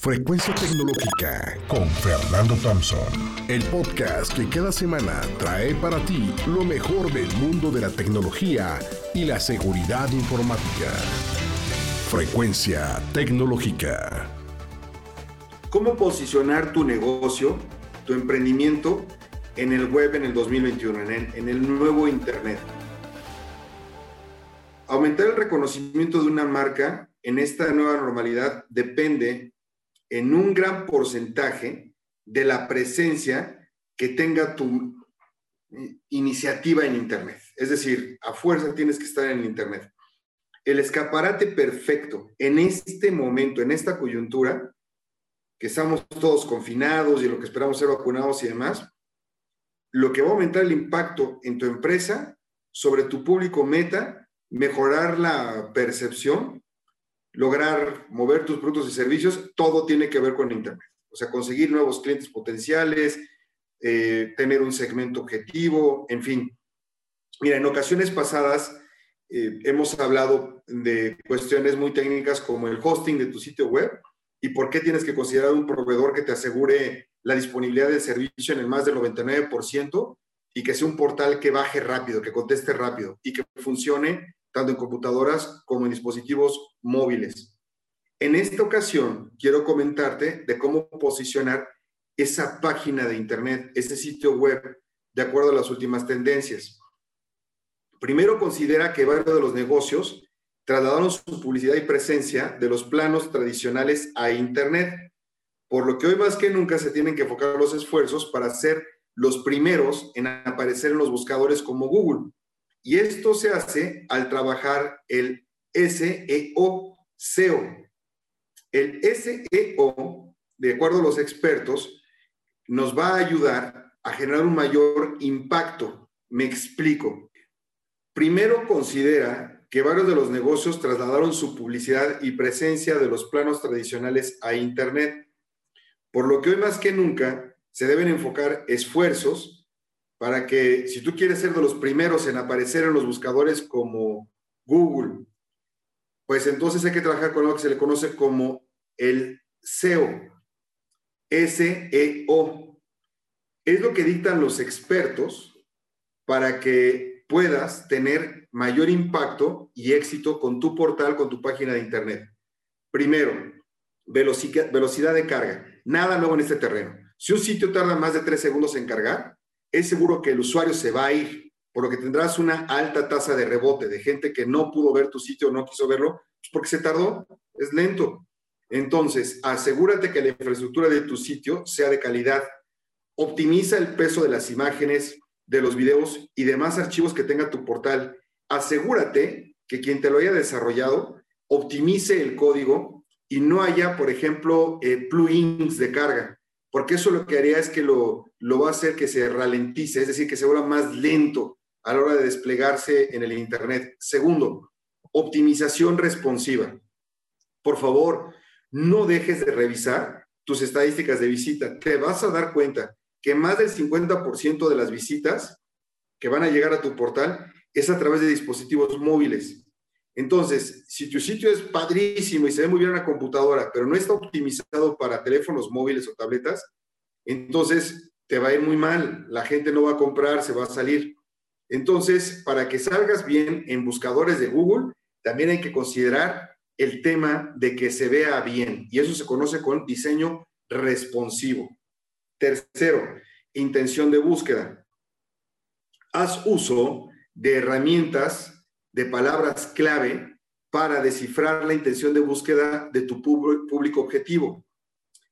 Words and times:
Frecuencia 0.00 0.54
Tecnológica 0.54 1.58
con 1.66 1.88
Fernando 1.88 2.54
Thompson. 2.62 3.00
El 3.48 3.64
podcast 3.64 4.32
que 4.32 4.48
cada 4.48 4.70
semana 4.70 5.22
trae 5.40 5.74
para 5.74 5.98
ti 6.06 6.32
lo 6.46 6.62
mejor 6.62 7.12
del 7.12 7.26
mundo 7.38 7.72
de 7.72 7.80
la 7.80 7.90
tecnología 7.90 8.78
y 9.12 9.24
la 9.24 9.40
seguridad 9.40 10.08
informática. 10.12 10.92
Frecuencia 12.08 13.02
Tecnológica. 13.12 14.30
¿Cómo 15.68 15.96
posicionar 15.96 16.72
tu 16.72 16.84
negocio, 16.84 17.58
tu 18.06 18.12
emprendimiento 18.12 19.04
en 19.56 19.72
el 19.72 19.86
web 19.86 20.14
en 20.14 20.26
el 20.26 20.32
2021, 20.32 21.00
en 21.00 21.10
el, 21.10 21.34
en 21.34 21.48
el 21.48 21.76
nuevo 21.76 22.06
Internet? 22.06 22.60
Aumentar 24.86 25.26
el 25.26 25.34
reconocimiento 25.34 26.22
de 26.22 26.28
una 26.28 26.44
marca 26.44 27.10
en 27.20 27.40
esta 27.40 27.72
nueva 27.72 27.96
normalidad 27.96 28.64
depende 28.68 29.54
en 30.10 30.34
un 30.34 30.54
gran 30.54 30.86
porcentaje 30.86 31.94
de 32.24 32.44
la 32.44 32.68
presencia 32.68 33.68
que 33.96 34.08
tenga 34.08 34.54
tu 34.54 34.94
iniciativa 36.08 36.84
en 36.84 36.96
Internet. 36.96 37.40
Es 37.56 37.70
decir, 37.70 38.18
a 38.22 38.32
fuerza 38.32 38.74
tienes 38.74 38.98
que 38.98 39.04
estar 39.04 39.30
en 39.30 39.44
Internet. 39.44 39.92
El 40.64 40.78
escaparate 40.78 41.46
perfecto 41.46 42.30
en 42.38 42.58
este 42.58 43.10
momento, 43.10 43.62
en 43.62 43.72
esta 43.72 43.98
coyuntura, 43.98 44.74
que 45.58 45.66
estamos 45.66 46.06
todos 46.08 46.46
confinados 46.46 47.22
y 47.22 47.28
lo 47.28 47.38
que 47.38 47.46
esperamos 47.46 47.78
ser 47.78 47.88
vacunados 47.88 48.42
y 48.44 48.48
demás, 48.48 48.88
lo 49.92 50.12
que 50.12 50.22
va 50.22 50.28
a 50.28 50.32
aumentar 50.32 50.62
el 50.62 50.72
impacto 50.72 51.40
en 51.42 51.58
tu 51.58 51.66
empresa, 51.66 52.38
sobre 52.70 53.04
tu 53.04 53.24
público 53.24 53.64
meta, 53.64 54.28
mejorar 54.50 55.18
la 55.18 55.72
percepción 55.72 56.62
lograr 57.32 58.06
mover 58.10 58.44
tus 58.44 58.58
productos 58.58 58.88
y 58.88 58.92
servicios, 58.92 59.52
todo 59.54 59.86
tiene 59.86 60.08
que 60.08 60.20
ver 60.20 60.34
con 60.34 60.50
Internet. 60.50 60.88
O 61.10 61.16
sea, 61.16 61.30
conseguir 61.30 61.70
nuevos 61.70 62.00
clientes 62.00 62.28
potenciales, 62.28 63.18
eh, 63.80 64.34
tener 64.36 64.62
un 64.62 64.72
segmento 64.72 65.20
objetivo, 65.20 66.06
en 66.08 66.22
fin. 66.22 66.58
Mira, 67.40 67.56
en 67.56 67.66
ocasiones 67.66 68.10
pasadas 68.10 68.76
eh, 69.30 69.58
hemos 69.64 69.98
hablado 70.00 70.62
de 70.66 71.16
cuestiones 71.26 71.76
muy 71.76 71.92
técnicas 71.92 72.40
como 72.40 72.66
el 72.68 72.78
hosting 72.82 73.18
de 73.18 73.26
tu 73.26 73.38
sitio 73.38 73.68
web 73.68 74.00
y 74.40 74.50
por 74.50 74.70
qué 74.70 74.80
tienes 74.80 75.04
que 75.04 75.14
considerar 75.14 75.52
un 75.52 75.66
proveedor 75.66 76.14
que 76.14 76.22
te 76.22 76.32
asegure 76.32 77.08
la 77.22 77.34
disponibilidad 77.34 77.88
del 77.88 78.00
servicio 78.00 78.54
en 78.54 78.60
el 78.60 78.66
más 78.66 78.84
del 78.84 78.96
99% 78.96 80.18
y 80.54 80.62
que 80.62 80.74
sea 80.74 80.88
un 80.88 80.96
portal 80.96 81.38
que 81.40 81.50
baje 81.50 81.80
rápido, 81.80 82.22
que 82.22 82.32
conteste 82.32 82.72
rápido 82.72 83.18
y 83.22 83.32
que 83.32 83.44
funcione 83.56 84.34
tanto 84.52 84.72
en 84.72 84.76
computadoras 84.76 85.62
como 85.66 85.84
en 85.84 85.90
dispositivos 85.90 86.76
móviles. 86.82 87.56
En 88.20 88.34
esta 88.34 88.62
ocasión, 88.62 89.32
quiero 89.38 89.64
comentarte 89.64 90.44
de 90.46 90.58
cómo 90.58 90.88
posicionar 90.88 91.68
esa 92.16 92.60
página 92.60 93.06
de 93.06 93.16
Internet, 93.16 93.70
ese 93.74 93.96
sitio 93.96 94.36
web, 94.36 94.82
de 95.14 95.22
acuerdo 95.22 95.50
a 95.50 95.54
las 95.54 95.70
últimas 95.70 96.06
tendencias. 96.06 96.80
Primero, 98.00 98.38
considera 98.38 98.92
que 98.92 99.04
varios 99.04 99.26
de 99.26 99.40
los 99.40 99.54
negocios 99.54 100.24
trasladaron 100.64 101.10
su 101.10 101.40
publicidad 101.40 101.76
y 101.76 101.80
presencia 101.82 102.56
de 102.60 102.68
los 102.68 102.84
planos 102.84 103.30
tradicionales 103.30 104.12
a 104.16 104.30
Internet, 104.30 105.12
por 105.68 105.86
lo 105.86 105.98
que 105.98 106.08
hoy 106.08 106.16
más 106.16 106.36
que 106.36 106.50
nunca 106.50 106.78
se 106.78 106.90
tienen 106.90 107.14
que 107.14 107.22
enfocar 107.22 107.56
los 107.56 107.72
esfuerzos 107.74 108.26
para 108.26 108.50
ser 108.50 108.84
los 109.14 109.38
primeros 109.38 110.12
en 110.14 110.26
aparecer 110.26 110.92
en 110.92 110.98
los 110.98 111.10
buscadores 111.10 111.62
como 111.62 111.88
Google. 111.88 112.32
Y 112.88 112.98
esto 112.98 113.34
se 113.34 113.50
hace 113.50 114.06
al 114.08 114.30
trabajar 114.30 115.02
el 115.08 115.46
SEO, 115.74 116.96
SEO. 117.16 117.86
El 118.72 119.02
SEO, 119.14 120.34
de 120.56 120.72
acuerdo 120.72 121.00
a 121.00 121.02
los 121.02 121.18
expertos, 121.18 122.02
nos 122.66 122.96
va 122.96 123.08
a 123.08 123.16
ayudar 123.16 123.92
a 124.02 124.12
generar 124.14 124.46
un 124.46 124.54
mayor 124.54 125.18
impacto. 125.20 126.10
Me 126.30 126.46
explico. 126.46 127.30
Primero 128.14 128.66
considera 128.66 129.66
que 129.68 129.82
varios 129.82 130.06
de 130.06 130.14
los 130.14 130.30
negocios 130.30 130.80
trasladaron 130.80 131.34
su 131.34 131.54
publicidad 131.54 132.22
y 132.22 132.30
presencia 132.30 132.94
de 132.94 133.08
los 133.08 133.26
planos 133.26 133.60
tradicionales 133.60 134.38
a 134.40 134.54
Internet, 134.54 135.28
por 136.10 136.26
lo 136.26 136.40
que 136.40 136.48
hoy 136.48 136.56
más 136.56 136.78
que 136.78 136.92
nunca 136.92 137.54
se 137.70 137.86
deben 137.86 138.08
enfocar 138.08 138.64
esfuerzos 138.66 139.57
para 140.18 140.46
que 140.46 140.88
si 140.88 141.00
tú 141.02 141.14
quieres 141.14 141.38
ser 141.38 141.54
de 141.54 141.62
los 141.62 141.74
primeros 141.74 142.26
en 142.26 142.36
aparecer 142.36 142.84
en 142.84 142.92
los 142.92 143.06
buscadores 143.06 143.62
como 143.62 144.30
Google, 144.66 145.26
pues 146.26 146.46
entonces 146.46 146.84
hay 146.84 146.92
que 146.92 147.00
trabajar 147.00 147.32
con 147.32 147.46
lo 147.46 147.54
que 147.54 147.62
se 147.62 147.70
le 147.70 147.78
conoce 147.78 148.14
como 148.16 148.68
el 148.96 149.40
SEO. 149.62 150.38
S-E-O. 151.30 152.80
Es 153.64 153.80
lo 153.80 153.94
que 153.94 154.04
dictan 154.04 154.40
los 154.40 154.60
expertos 154.60 155.58
para 156.26 156.58
que 156.58 157.24
puedas 157.28 157.86
tener 157.88 158.48
mayor 158.50 158.90
impacto 158.90 159.70
y 159.74 159.92
éxito 159.92 160.40
con 160.40 160.58
tu 160.58 160.74
portal, 160.74 161.16
con 161.16 161.28
tu 161.28 161.40
página 161.40 161.74
de 161.74 161.80
Internet. 161.80 162.28
Primero, 162.90 163.52
velocidad 164.06 165.14
de 165.14 165.26
carga. 165.26 165.66
Nada 165.84 166.18
nuevo 166.18 166.34
en 166.34 166.40
este 166.40 166.56
terreno. 166.56 166.94
Si 167.18 167.32
un 167.32 167.38
sitio 167.38 167.72
tarda 167.72 167.96
más 167.96 168.14
de 168.14 168.20
tres 168.20 168.40
segundos 168.40 168.74
en 168.76 168.86
cargar, 168.86 169.37
es 169.72 169.88
seguro 169.88 170.22
que 170.22 170.30
el 170.30 170.40
usuario 170.40 170.74
se 170.74 170.90
va 170.90 171.06
a 171.06 171.12
ir, 171.12 171.52
por 171.72 171.84
lo 171.84 171.90
que 171.90 171.96
tendrás 171.96 172.38
una 172.38 172.66
alta 172.66 173.08
tasa 173.08 173.36
de 173.36 173.44
rebote 173.44 173.88
de 173.88 174.00
gente 174.00 174.32
que 174.32 174.46
no 174.46 174.70
pudo 174.70 174.92
ver 174.92 175.08
tu 175.10 175.18
sitio 175.18 175.48
o 175.48 175.50
no 175.50 175.64
quiso 175.64 175.86
verlo, 175.86 176.20
pues 176.40 176.50
porque 176.52 176.68
se 176.68 176.78
tardó, 176.78 177.26
es 177.54 177.72
lento. 177.72 178.26
Entonces, 178.70 179.40
asegúrate 179.42 180.12
que 180.12 180.20
la 180.20 180.28
infraestructura 180.28 180.88
de 180.88 181.02
tu 181.02 181.16
sitio 181.16 181.64
sea 181.66 181.88
de 181.88 182.00
calidad. 182.00 182.42
Optimiza 183.16 183.78
el 183.78 183.94
peso 183.94 184.22
de 184.22 184.28
las 184.28 184.50
imágenes, 184.50 185.18
de 185.46 185.62
los 185.62 185.76
videos 185.76 186.28
y 186.34 186.44
demás 186.44 186.78
archivos 186.78 187.14
que 187.14 187.24
tenga 187.24 187.50
tu 187.50 187.64
portal. 187.64 188.18
Asegúrate 188.50 189.56
que 189.66 189.80
quien 189.80 190.00
te 190.00 190.10
lo 190.10 190.18
haya 190.18 190.32
desarrollado 190.32 191.22
optimice 191.50 192.20
el 192.20 192.36
código 192.36 193.06
y 193.28 193.40
no 193.40 193.62
haya, 193.62 193.96
por 193.96 194.10
ejemplo, 194.10 194.78
eh, 194.82 195.08
plugins 195.08 195.78
de 195.78 195.92
carga 195.92 196.38
porque 196.70 196.94
eso 196.94 197.10
lo 197.10 197.26
que 197.26 197.38
haría 197.38 197.58
es 197.58 197.70
que 197.70 197.82
lo, 197.82 198.27
lo 198.40 198.60
va 198.60 198.68
a 198.68 198.70
hacer 198.70 198.94
que 198.94 199.08
se 199.08 199.28
ralentice, 199.28 200.02
es 200.02 200.08
decir, 200.08 200.28
que 200.28 200.36
se 200.36 200.46
vuelva 200.46 200.66
más 200.66 200.94
lento 200.94 201.58
a 201.82 201.92
la 201.92 202.00
hora 202.00 202.14
de 202.16 202.24
desplegarse 202.24 203.14
en 203.14 203.22
el 203.22 203.32
Internet. 203.32 203.96
Segundo, 203.98 204.72
optimización 205.12 205.98
responsiva. 205.98 206.78
Por 207.62 207.78
favor, 207.78 208.34
no 208.70 209.06
dejes 209.06 209.44
de 209.44 209.52
revisar 209.52 210.26
tus 210.44 210.62
estadísticas 210.62 211.20
de 211.20 211.28
visita. 211.28 211.78
Te 211.78 211.96
vas 211.96 212.22
a 212.22 212.28
dar 212.28 212.52
cuenta 212.52 212.96
que 213.20 213.34
más 213.34 213.58
del 213.58 213.70
50% 213.70 214.68
de 214.68 214.76
las 214.76 214.90
visitas 214.90 215.58
que 216.20 216.28
van 216.28 216.42
a 216.42 216.50
llegar 216.50 216.72
a 216.72 216.80
tu 216.80 216.94
portal 216.94 217.52
es 217.72 217.90
a 217.90 217.98
través 217.98 218.20
de 218.20 218.28
dispositivos 218.28 218.98
móviles. 218.98 219.64
Entonces, 220.14 220.84
si 220.88 221.08
tu 221.08 221.20
sitio 221.20 221.50
es 221.50 221.60
padrísimo 221.60 222.48
y 222.48 222.52
se 222.52 222.62
ve 222.62 222.68
muy 222.68 222.80
bien 222.80 222.90
en 222.90 222.96
la 222.96 223.04
computadora, 223.04 223.70
pero 223.72 223.86
no 223.86 223.94
está 223.94 224.14
optimizado 224.14 224.96
para 224.98 225.22
teléfonos 225.22 225.70
móviles 225.70 226.08
o 226.08 226.14
tabletas, 226.14 226.64
entonces 227.24 228.07
te 228.28 228.38
va 228.38 228.48
a 228.48 228.54
ir 228.54 228.60
muy 228.60 228.76
mal. 228.76 229.26
La 229.28 229.44
gente 229.44 229.72
no 229.72 229.82
va 229.82 229.92
a 229.92 229.96
comprar, 229.96 230.42
se 230.42 230.52
va 230.52 230.64
a 230.64 230.68
salir. 230.68 231.16
Entonces, 231.68 232.42
para 232.44 232.68
que 232.68 232.78
salgas 232.78 233.26
bien 233.26 233.64
en 233.66 233.84
buscadores 233.84 234.38
de 234.38 234.46
Google, 234.46 234.92
también 235.22 235.50
hay 235.50 235.60
que 235.60 235.72
considerar 235.72 236.50
el 236.78 237.02
tema 237.02 237.52
de 237.56 237.74
que 237.74 237.90
se 237.90 238.08
vea 238.08 238.40
bien. 238.40 238.86
Y 238.90 239.00
eso 239.00 239.14
se 239.14 239.26
conoce 239.26 239.60
con 239.60 239.84
diseño 239.84 240.46
responsivo. 240.68 241.76
Tercero, 242.38 243.02
intención 243.52 244.10
de 244.10 244.18
búsqueda. 244.18 244.86
Haz 246.12 246.46
uso 246.46 247.08
de 247.34 247.56
herramientas 247.56 248.64
de 248.92 249.06
palabras 249.06 249.72
clave 249.74 250.38
para 250.70 251.02
descifrar 251.02 251.64
la 251.64 251.74
intención 251.74 252.14
de 252.14 252.20
búsqueda 252.20 252.90
de 252.92 253.02
tu 253.02 253.22
público 253.22 254.00
objetivo, 254.00 254.64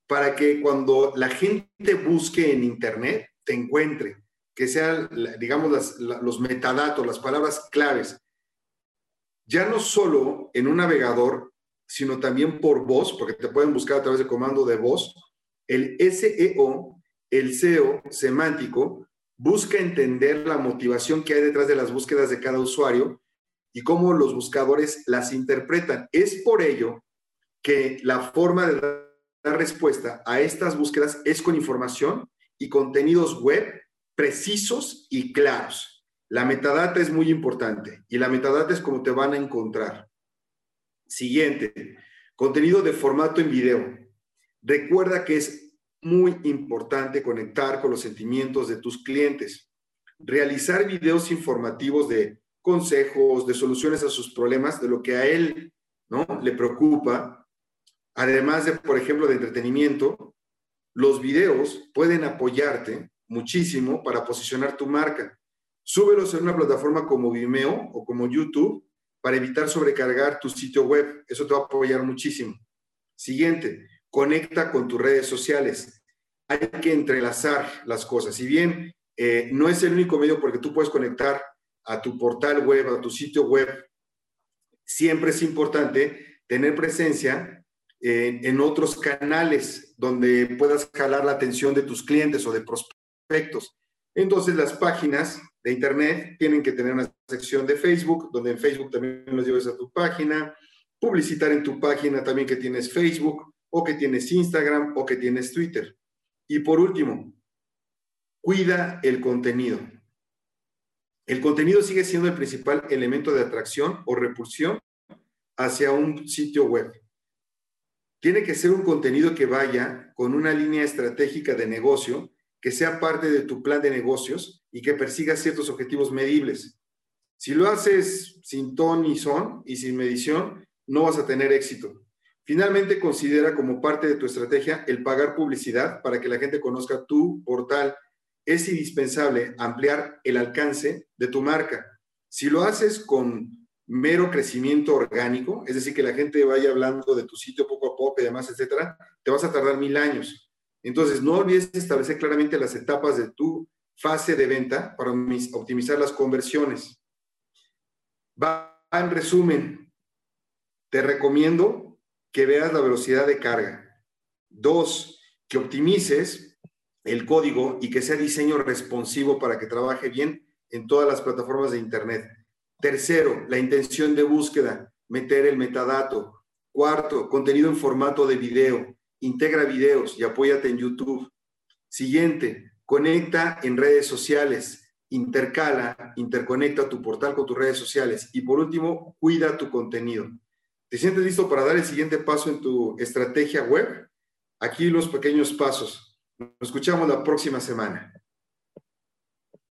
para 0.06 0.37
que 0.37 0.61
cuando 0.61 1.13
la 1.16 1.28
gente 1.28 1.95
busque 1.95 2.53
en 2.53 2.65
Internet, 2.65 3.28
te 3.45 3.54
encuentre, 3.54 4.25
que 4.54 4.69
sean, 4.69 5.09
digamos, 5.39 5.98
los 5.98 6.41
metadatos, 6.41 7.07
las 7.07 7.19
palabras 7.19 7.69
claves, 7.71 8.19
ya 9.47 9.69
no 9.69 9.78
solo 9.78 10.51
en 10.54 10.66
un 10.66 10.77
navegador, 10.77 11.53
sino 11.86 12.19
también 12.19 12.60
por 12.60 12.84
voz, 12.84 13.13
porque 13.13 13.34
te 13.34 13.48
pueden 13.48 13.72
buscar 13.72 13.98
a 13.98 14.03
través 14.03 14.19
de 14.19 14.27
comando 14.27 14.65
de 14.65 14.77
voz, 14.77 15.15
el 15.69 15.97
SEO, 15.98 16.97
el 17.30 17.54
SEO 17.54 18.03
semántico, 18.10 19.07
busca 19.36 19.78
entender 19.78 20.47
la 20.47 20.59
motivación 20.59 21.22
que 21.22 21.34
hay 21.34 21.42
detrás 21.42 21.69
de 21.69 21.77
las 21.77 21.92
búsquedas 21.92 22.30
de 22.30 22.41
cada 22.41 22.59
usuario 22.59 23.21
y 23.72 23.83
cómo 23.83 24.13
los 24.15 24.34
buscadores 24.34 25.04
las 25.07 25.33
interpretan. 25.33 26.09
Es 26.13 26.42
por 26.42 26.63
ello 26.63 27.04
que 27.63 27.98
la 28.03 28.21
forma 28.33 28.66
de 28.66 29.05
dar 29.47 29.59
respuesta 29.59 30.22
a 30.27 30.41
estas 30.41 30.77
búsquedas 30.77 31.22
es 31.25 31.41
con 31.41 31.54
información 31.54 32.28
y 32.59 32.69
contenidos 32.69 33.41
web 33.41 33.81
precisos 34.16 35.07
y 35.09 35.33
claros. 35.33 36.04
La 36.28 36.45
metadata 36.45 37.01
es 37.01 37.13
muy 37.13 37.31
importante 37.31 38.04
y 38.09 38.19
la 38.19 38.28
metadata 38.28 38.75
es 38.75 38.81
como 38.81 39.04
te 39.04 39.13
van 39.13 39.34
a 39.34 39.37
encontrar. 39.37 40.09
Siguiente, 41.07 41.97
contenido 42.34 42.83
de 42.83 42.93
formato 42.93 43.41
en 43.41 43.51
video. 43.53 43.97
Recuerda 44.63 45.25
que 45.25 45.37
es 45.37 45.77
muy 46.03 46.41
importante 46.42 47.22
conectar 47.22 47.81
con 47.81 47.92
los 47.92 48.01
sentimientos 48.01 48.66
de 48.66 48.78
tus 48.78 49.04
clientes. 49.04 49.71
Realizar 50.19 50.89
videos 50.89 51.31
informativos 51.31 52.09
de 52.09 52.41
consejos, 52.63 53.47
de 53.47 53.54
soluciones 53.54 54.03
a 54.03 54.10
sus 54.10 54.34
problemas, 54.34 54.81
de 54.81 54.89
lo 54.89 55.03
que 55.04 55.16
a 55.16 55.25
él 55.25 55.72
¿no? 56.09 56.27
le 56.42 56.51
preocupa, 56.51 57.46
además 58.16 58.65
de, 58.65 58.72
por 58.72 58.98
ejemplo, 58.98 59.27
de 59.27 59.34
entretenimiento, 59.34 60.34
los 60.95 61.21
videos 61.21 61.91
pueden 61.95 62.24
apoyarte 62.24 63.10
muchísimo 63.28 64.03
para 64.03 64.24
posicionar 64.24 64.77
tu 64.77 64.86
marca. 64.86 65.39
Súbelos 65.84 66.34
en 66.34 66.42
una 66.42 66.57
plataforma 66.57 67.07
como 67.07 67.30
Vimeo 67.30 67.91
o 67.92 68.04
como 68.04 68.28
YouTube 68.28 68.84
para 69.21 69.36
evitar 69.36 69.68
sobrecargar 69.68 70.41
tu 70.41 70.48
sitio 70.48 70.84
web. 70.84 71.24
Eso 71.28 71.47
te 71.47 71.53
va 71.53 71.60
a 71.60 71.65
apoyar 71.65 72.03
muchísimo. 72.03 72.59
Siguiente, 73.15 73.86
conecta 74.10 74.72
con 74.72 74.89
tus 74.89 75.01
redes 75.01 75.27
sociales. 75.27 76.03
Hay 76.48 76.59
que 76.59 76.92
entrelazar 76.92 77.83
las 77.84 78.07
cosas. 78.07 78.34
Si 78.34 78.47
bien 78.47 78.95
eh, 79.16 79.51
no 79.53 79.68
es 79.68 79.83
el 79.83 79.92
único 79.92 80.18
medio 80.18 80.41
porque 80.41 80.59
tú 80.59 80.72
puedes 80.72 80.91
conectar 80.91 81.42
a 81.84 82.01
tu 82.01 82.18
portal 82.18 82.66
web, 82.66 82.89
a 82.89 83.01
tu 83.01 83.10
sitio 83.10 83.47
web, 83.47 83.68
siempre 84.84 85.30
es 85.30 85.42
importante 85.42 86.41
tener 86.47 86.74
presencia 86.74 87.65
en, 88.01 88.60
otros 88.60 88.98
canales 88.98 89.95
donde 89.97 90.47
puedas 90.59 90.91
jalar 90.93 91.25
la 91.25 91.33
atención 91.33 91.75
de 91.75 91.83
tus 91.83 92.03
clientes 92.03 92.47
o 92.47 92.53
de 92.53 92.63
prospectos. 92.63 93.77
Entonces 94.15 94.54
las 94.54 94.75
páginas 94.75 95.41
de 95.63 95.72
Internet 95.72 96.37
tienen 96.39 96.63
que 96.63 96.72
tener 96.72 96.93
una 96.93 97.13
sección 97.28 97.66
de 97.66 97.77
Facebook, 97.77 98.31
donde 98.33 98.53
en 98.53 98.59
Facebook 98.59 98.91
también 98.91 99.25
los 99.27 99.47
lleves 99.47 99.66
a 99.66 99.77
tu 99.77 99.91
página, 99.91 100.54
publicitar 101.01 101.53
en 101.53 101.63
tu 101.63 101.78
página 101.81 102.22
también 102.22 102.47
que 102.47 102.57
tienes 102.57 102.93
Facebook 102.93 103.54
o 103.71 103.84
que 103.84 103.95
tienes 103.95 104.31
Instagram 104.33 104.95
o 104.97 105.04
que 105.04 105.16
tienes 105.16 105.53
Twitter. 105.53 105.97
Y 106.49 106.60
por 106.60 106.81
último, 106.81 107.34
cuida 108.41 109.01
el 109.03 109.21
contenido. 109.21 109.81
El 111.27 111.41
contenido 111.41 111.83
sigue 111.83 112.04
siendo 112.04 112.28
el 112.28 112.34
principal 112.34 112.84
elemento 112.89 113.33
de 113.33 113.42
atracción 113.42 114.03
o 114.07 114.15
repulsión 114.15 114.78
hacia 115.59 115.91
un 115.91 116.28
sitio 116.28 116.66
web. 116.66 116.92
Tiene 118.21 118.42
que 118.42 118.54
ser 118.54 118.71
un 118.71 118.83
contenido 118.83 119.34
que 119.34 119.47
vaya 119.47 120.13
con 120.15 120.34
una 120.34 120.53
línea 120.53 120.83
estratégica 120.83 121.54
de 121.54 121.66
negocio, 121.66 122.33
que 122.60 122.71
sea 122.71 122.98
parte 122.98 123.30
de 123.30 123.42
tu 123.42 123.63
plan 123.63 123.83
de 123.83 123.91
negocios 123.91 124.65
y 124.72 124.83
que 124.83 124.95
persiga 124.95 125.36
ciertos 125.36 125.68
objetivos 125.68 126.10
medibles. 126.10 126.78
Si 127.36 127.54
lo 127.54 127.68
haces 127.68 128.41
sin 128.42 128.74
ton 128.74 129.03
ni 129.03 129.18
son 129.18 129.63
y 129.66 129.77
sin 129.77 129.97
medición, 129.97 130.66
no 130.86 131.03
vas 131.03 131.18
a 131.18 131.27
tener 131.27 131.53
éxito. 131.53 132.07
Finalmente, 132.45 133.01
considera 133.01 133.54
como 133.54 133.80
parte 133.80 134.07
de 134.07 134.15
tu 134.15 134.24
estrategia 134.27 134.84
el 134.86 135.03
pagar 135.03 135.34
publicidad 135.34 136.01
para 136.01 136.21
que 136.21 136.28
la 136.28 136.39
gente 136.39 136.60
conozca 136.60 137.04
tu 137.04 137.42
portal 137.45 137.97
es 138.47 138.68
indispensable 138.68 139.54
ampliar 139.59 140.21
el 140.22 140.36
alcance 140.36 141.09
de 141.16 141.27
tu 141.27 141.42
marca. 141.42 141.84
Si 142.28 142.48
lo 142.48 142.63
haces 142.63 143.01
con 143.01 143.66
mero 143.86 144.30
crecimiento 144.30 144.94
orgánico, 144.94 145.65
es 145.66 145.74
decir, 145.74 145.94
que 145.94 146.03
la 146.03 146.12
gente 146.12 146.44
vaya 146.44 146.71
hablando 146.71 147.15
de 147.15 147.24
tu 147.24 147.36
sitio 147.36 147.66
poco 147.66 147.92
a 147.92 147.97
poco 147.97 148.21
y 148.21 148.24
demás, 148.24 148.50
etcétera, 148.50 148.97
te 149.22 149.30
vas 149.30 149.44
a 149.44 149.53
tardar 149.53 149.78
mil 149.78 149.97
años. 149.97 150.50
Entonces, 150.83 151.22
no 151.22 151.38
olvides 151.38 151.71
establecer 151.72 152.18
claramente 152.18 152.59
las 152.59 152.74
etapas 152.74 153.16
de 153.16 153.30
tu 153.30 153.68
fase 153.97 154.36
de 154.36 154.47
venta 154.47 154.94
para 154.97 155.12
optimizar 155.53 155.98
las 155.98 156.12
conversiones. 156.12 157.00
Va 158.41 158.84
en 158.92 159.10
resumen, 159.10 159.92
te 160.91 161.03
recomiendo 161.03 161.98
que 162.32 162.47
veas 162.47 162.72
la 162.72 162.80
velocidad 162.80 163.27
de 163.27 163.39
carga. 163.39 164.03
Dos, 164.48 165.21
que 165.48 165.59
optimices 165.59 166.59
el 167.04 167.24
código 167.24 167.78
y 167.80 167.91
que 167.91 168.03
sea 168.03 168.16
diseño 168.16 168.59
responsivo 168.59 169.39
para 169.39 169.59
que 169.59 169.66
trabaje 169.66 170.09
bien 170.09 170.47
en 170.71 170.86
todas 170.86 171.09
las 171.09 171.21
plataformas 171.21 171.71
de 171.71 171.78
Internet. 171.78 172.27
Tercero, 172.81 173.47
la 173.49 173.59
intención 173.59 174.15
de 174.15 174.23
búsqueda, 174.23 174.93
meter 175.09 175.47
el 175.47 175.57
metadato. 175.57 176.45
Cuarto, 176.73 177.28
contenido 177.31 177.71
en 177.71 177.77
formato 177.77 178.27
de 178.27 178.37
video. 178.37 178.95
Integra 179.21 179.65
videos 179.65 180.19
y 180.19 180.25
apóyate 180.25 180.69
en 180.69 180.77
YouTube. 180.77 181.31
Siguiente, 181.89 182.73
conecta 182.84 183.59
en 183.63 183.78
redes 183.78 184.07
sociales. 184.07 184.95
Intercala, 185.09 186.13
interconecta 186.17 186.89
tu 186.89 187.01
portal 187.01 187.34
con 187.34 187.47
tus 187.47 187.57
redes 187.57 187.78
sociales. 187.78 188.28
Y 188.34 188.43
por 188.43 188.59
último, 188.59 189.17
cuida 189.19 189.57
tu 189.57 189.71
contenido. 189.71 190.31
¿Te 190.91 190.99
sientes 190.99 191.25
listo 191.25 191.49
para 191.49 191.65
dar 191.65 191.77
el 191.77 191.84
siguiente 191.84 192.19
paso 192.19 192.51
en 192.51 192.61
tu 192.61 192.95
estrategia 192.99 193.63
web? 193.63 194.09
Aquí 194.61 194.91
los 194.91 195.09
pequeños 195.09 195.53
pasos. 195.55 196.21
Nos 196.39 196.51
escuchamos 196.61 197.09
la 197.09 197.25
próxima 197.25 197.59
semana. 197.59 198.13